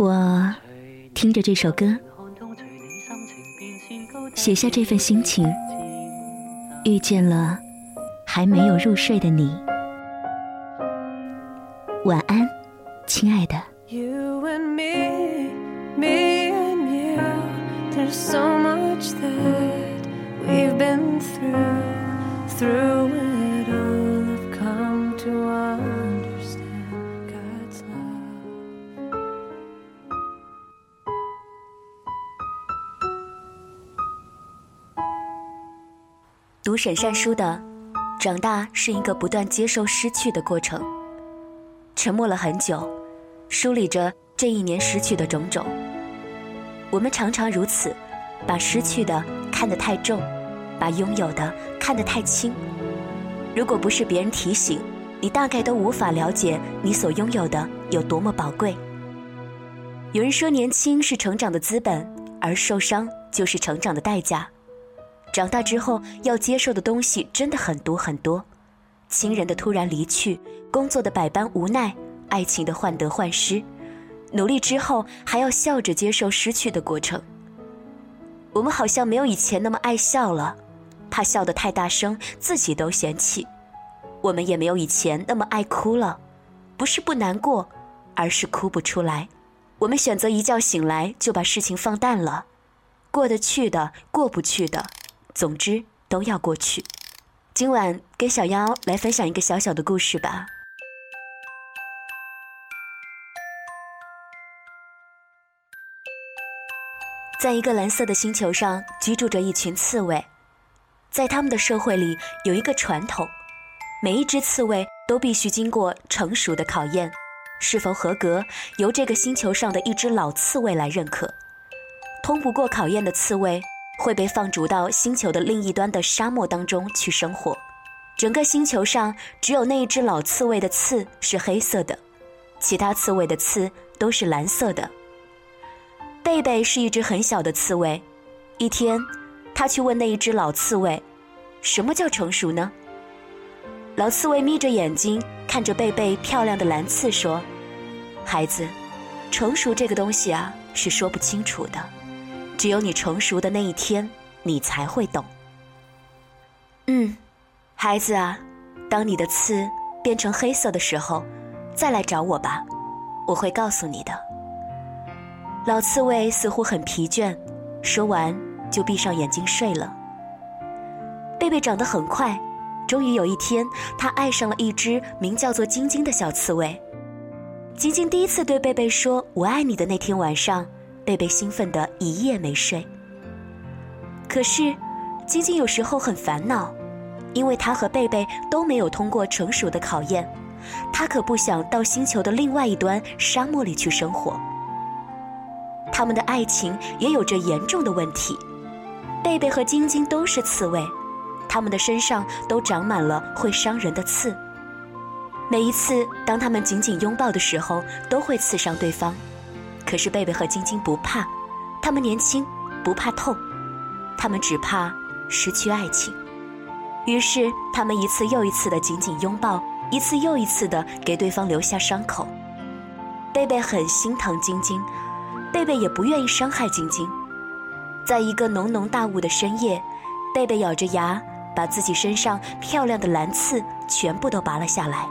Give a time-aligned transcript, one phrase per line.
[0.00, 0.54] 我
[1.12, 1.94] 听着这首歌，
[4.34, 5.46] 写下这份心情，
[6.86, 7.58] 遇见了
[8.26, 9.54] 还没有入睡的你。
[12.06, 12.48] 晚安，
[13.06, 13.60] 亲爱的。
[13.88, 15.50] You and me,
[15.98, 17.20] me and you,
[17.94, 20.00] there's so much that
[20.48, 21.82] we've been through,
[22.48, 22.99] through
[36.70, 37.60] 读沈善书的，
[38.20, 40.80] 长大是一个不断接受失去的过程。
[41.96, 42.88] 沉默了很久，
[43.48, 45.66] 梳理着这一年失去的种种。
[46.88, 47.92] 我们常常如此，
[48.46, 49.20] 把失去的
[49.50, 50.22] 看得太重，
[50.78, 52.54] 把拥有的看得太轻。
[53.52, 54.78] 如果不是别人提醒，
[55.20, 58.76] 你大概都无法了解你所拥有的有多么宝贵。
[60.12, 62.08] 有人说，年轻是成长的资本，
[62.40, 64.48] 而受伤就是成长的代价。
[65.32, 68.44] 长大之后要接受的东西真的很多很多。
[69.08, 70.38] 亲人的突然离去，
[70.70, 71.94] 工作的百般无奈，
[72.28, 73.62] 爱情的患得患失，
[74.32, 77.20] 努力之后还要笑着接受失去的过程。
[78.52, 80.56] 我们好像没有以前那么爱笑了，
[81.10, 83.46] 怕笑得太大声自己都嫌弃。
[84.20, 86.18] 我们也没有以前那么爱哭了，
[86.76, 87.68] 不是不难过，
[88.14, 89.28] 而是哭不出来。
[89.78, 92.44] 我们选择一觉醒来就把事情放淡了，
[93.10, 94.84] 过得去的，过不去的，
[95.34, 96.84] 总之都要过去。
[97.54, 100.46] 今晚跟小妖来分享一个小小的故事吧。
[107.40, 110.24] 在一个蓝色的星球上，居住着一群刺猬。
[111.10, 113.26] 在他们的社会里，有一个传统：
[114.02, 117.10] 每一只刺猬都必须经过成熟的考验，
[117.58, 118.44] 是否合格
[118.76, 121.32] 由这个星球上的一只老刺猬来认可。
[122.22, 123.60] 通不过考验的刺猬。
[124.00, 127.54] 会被放逐到星球的另一端的沙漠当中去生活。
[128.16, 131.98] 整个星球上只有那一只老刺猬的刺是黑色的，
[132.58, 134.90] 其他刺猬的刺都是蓝色的。
[136.22, 138.02] 贝贝是一只很小的刺猬。
[138.56, 138.98] 一天，
[139.54, 141.02] 他去问那一只老刺猬
[141.60, 142.72] ：“什么叫成熟呢？”
[143.96, 147.38] 老刺猬眯着眼睛看着贝贝漂亮的蓝刺说
[148.24, 148.66] ：“孩子，
[149.30, 151.78] 成熟这个东西啊，是说不清楚的。”
[152.60, 154.06] 只有你成熟的那一天，
[154.42, 155.24] 你才会懂。
[156.88, 157.16] 嗯，
[157.74, 158.38] 孩子啊，
[158.90, 159.66] 当你的刺
[160.04, 161.24] 变成黑色的时候，
[161.74, 162.62] 再来找我吧，
[163.26, 164.12] 我会告诉你的。
[165.64, 167.34] 老刺猬似乎很疲倦，
[167.80, 168.38] 说完
[168.70, 169.90] 就闭上眼睛睡了。
[171.38, 172.38] 贝贝长得很快，
[172.86, 173.64] 终于有一天，
[173.98, 176.78] 他爱上了一只名叫做晶晶的小刺猬。
[177.74, 180.66] 晶晶第一次对贝贝说“我爱你”的那天晚上。
[181.10, 182.86] 贝贝兴奋的一夜没睡。
[184.28, 184.72] 可是，
[185.26, 186.72] 晶晶有时候很烦恼，
[187.34, 190.32] 因为她和贝贝都没有通过成熟的考验，
[190.92, 194.38] 她可不想到星球的另外一端沙漠里去生活。
[195.90, 198.32] 他们的爱情也有着严重的问题。
[199.20, 200.80] 贝贝和晶晶都是刺猬，
[201.48, 204.32] 他们的身上都长满了会伤人的刺。
[205.50, 209.12] 每一次当他们紧紧拥抱的时候，都会刺伤对方。
[209.90, 211.26] 可是贝贝和晶晶不怕，
[211.82, 212.46] 他们年轻，
[212.84, 213.36] 不怕痛，
[214.16, 214.94] 他们只怕
[215.28, 216.14] 失去爱情。
[217.06, 222.24] 于是他们一次又一次的紧紧拥抱，一次又一次的给对方留下伤口。
[223.34, 224.80] 贝贝很心疼晶晶，
[225.52, 227.08] 贝贝也不愿意伤害晶晶。
[228.06, 229.82] 在一个浓浓大雾的深夜，
[230.32, 231.20] 贝贝咬着牙，
[231.56, 235.08] 把自己身上漂亮的蓝刺全部都拔了下来，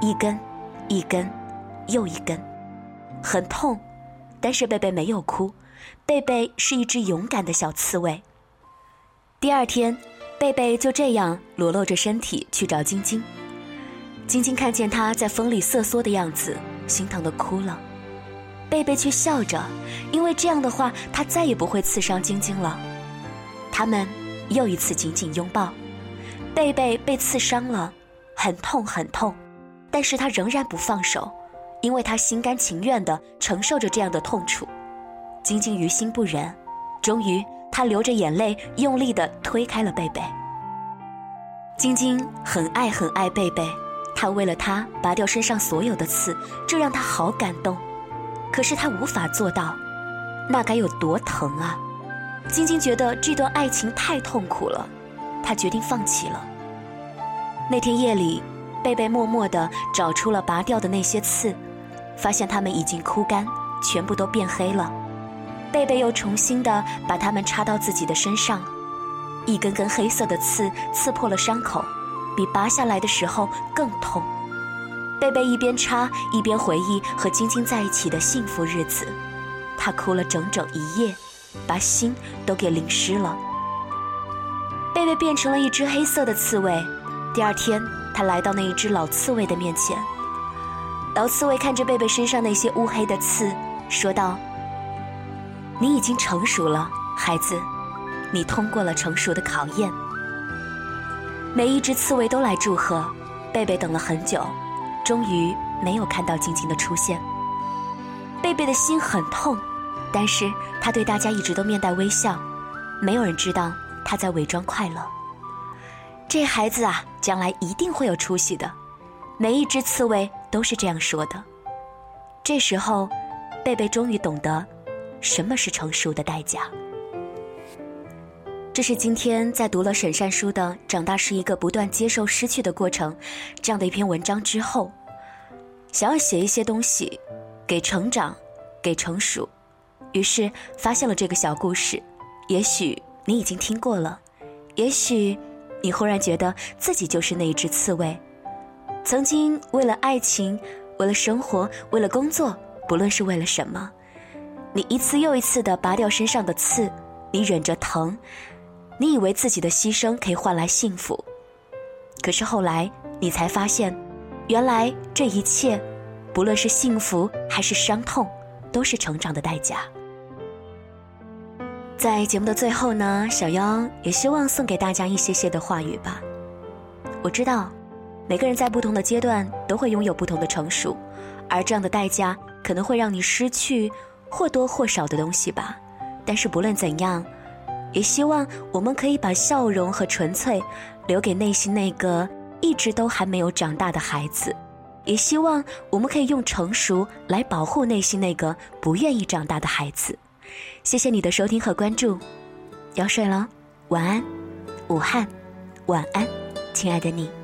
[0.00, 0.40] 一根，
[0.88, 1.30] 一根，
[1.88, 2.42] 又一根，
[3.22, 3.78] 很痛。
[4.44, 5.54] 但是贝贝没有哭，
[6.04, 8.22] 贝贝是一只勇敢的小刺猬。
[9.40, 9.96] 第二天，
[10.38, 13.24] 贝贝就这样裸露着身体去找晶晶。
[14.26, 17.78] 晶晶看见他在风里瑟缩的样子，心疼的哭了。
[18.68, 19.64] 贝贝却笑着，
[20.12, 22.78] 因为这样的话，他再也不会刺伤晶晶了。
[23.72, 24.06] 他们
[24.50, 25.72] 又一次紧紧拥抱。
[26.54, 27.90] 贝贝被刺伤了，
[28.36, 29.34] 很痛很痛，
[29.90, 31.32] 但是他仍然不放手。
[31.84, 34.66] 因为他心甘情愿地承受着这样的痛楚，
[35.42, 36.50] 晶晶于心不忍，
[37.02, 40.22] 终于她流着眼泪，用力地推开了贝贝。
[41.76, 43.68] 晶晶很爱很爱贝贝，
[44.16, 46.34] 她为了他拔掉身上所有的刺，
[46.66, 47.76] 这让她好感动。
[48.50, 49.74] 可是她无法做到，
[50.48, 51.78] 那该有多疼啊！
[52.48, 54.88] 晶晶觉得这段爱情太痛苦了，
[55.42, 56.42] 她决定放弃了。
[57.70, 58.42] 那天夜里，
[58.82, 61.54] 贝贝默默地找出了拔掉的那些刺。
[62.16, 63.46] 发现它们已经枯干，
[63.82, 64.92] 全部都变黑了。
[65.72, 68.62] 贝贝又重新的把它们插到自己的身上，
[69.46, 71.84] 一根根黑色的刺刺破了伤口，
[72.36, 74.22] 比拔下来的时候更痛。
[75.20, 79.06] 贝贝一边插一边回忆和晶晶在一起的幸福日子，
[79.76, 81.14] 他哭了整整一夜，
[81.66, 82.14] 把心
[82.44, 83.36] 都给淋湿了。
[84.94, 86.72] 贝贝变成了一只黑色的刺猬。
[87.34, 87.82] 第二天，
[88.14, 89.98] 他来到那一只老刺猬的面前。
[91.14, 93.48] 老刺猬看着贝贝身上那些乌黑的刺，
[93.88, 94.36] 说道。
[95.80, 97.60] 你已经成熟了，孩子，
[98.32, 99.90] 你通过了成熟的考验。
[101.54, 103.04] 每一只刺猬都来祝贺，
[103.52, 104.44] 贝贝等了很久，
[105.04, 107.20] 终于没有看到晶晶的出现。
[108.42, 109.56] 贝贝的心很痛，
[110.12, 112.36] 但是他对大家一直都面带微笑，
[113.00, 113.72] 没有人知道
[114.04, 115.00] 他在伪装快乐。
[116.28, 118.70] 这孩子啊，将来一定会有出息的，
[119.38, 121.42] 每一只刺猬都是这样说的。
[122.44, 123.08] 这时候，
[123.64, 124.64] 贝贝终于懂得。
[125.20, 126.70] 什么是成熟的代价？
[128.72, 133.12] 这是今天在读了沈善书的《长大是一个不断接受失去的过程》
[133.60, 134.92] 这样的一篇文章之后，
[135.90, 137.18] 想要写一些东西，
[137.66, 138.36] 给成长，
[138.80, 139.48] 给成熟，
[140.12, 140.48] 于是
[140.78, 142.00] 发现了这个小故事。
[142.46, 144.20] 也许你已经听过了，
[144.76, 145.36] 也许
[145.82, 148.16] 你忽然觉得自己就是那一只刺猬，
[149.04, 150.58] 曾经为了爱情，
[150.98, 152.56] 为了生活，为了工作，
[152.88, 153.90] 不论是为了什么。
[154.72, 156.90] 你一次又一次的拔掉身上的刺，
[157.30, 158.16] 你忍着疼，
[158.98, 161.22] 你以为自己的牺牲可以换来幸福，
[162.22, 162.90] 可是后来
[163.20, 163.94] 你才发现，
[164.48, 165.80] 原来这一切，
[166.32, 168.26] 不论是幸福还是伤痛，
[168.72, 169.80] 都是成长的代价。
[171.98, 176.20] 在节目的最后呢，小妖也希望送给大家一些些的话语吧。
[177.22, 177.70] 我知道，
[178.26, 180.96] 每个人在不同的阶段都会拥有不同的成熟，
[181.48, 183.90] 而这样的代价可能会让你失去。
[184.30, 185.78] 或多或少的东西吧，
[186.24, 187.24] 但是不论怎样，
[187.92, 190.60] 也希望我们可以把笑容和纯粹
[191.06, 192.28] 留给内心那个
[192.60, 194.52] 一直都还没有长大的孩子，
[195.04, 200.18] 也希望我们可以用成熟来保护内心那个不愿意长大的孩子。
[200.82, 202.18] 谢谢你的收听和关注，
[202.94, 203.48] 要睡了，
[203.90, 204.24] 晚安，
[204.88, 205.24] 武汉，
[205.86, 206.26] 晚安，
[206.72, 207.43] 亲爱的你。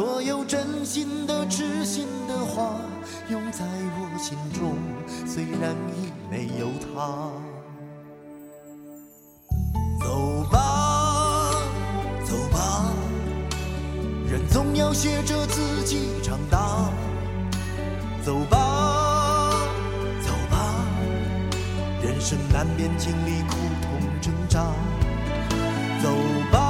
[0.00, 2.74] 所有真心的、痴心的话，
[3.28, 4.74] 永在我心中，
[5.26, 7.30] 虽然已没有他。
[10.02, 11.52] 走吧，
[12.24, 12.90] 走吧，
[14.26, 16.88] 人总要学着自己长大。
[18.24, 19.52] 走吧，
[20.22, 20.82] 走吧，
[22.02, 24.64] 人生难免经历苦痛挣扎。
[26.02, 26.08] 走
[26.50, 26.69] 吧。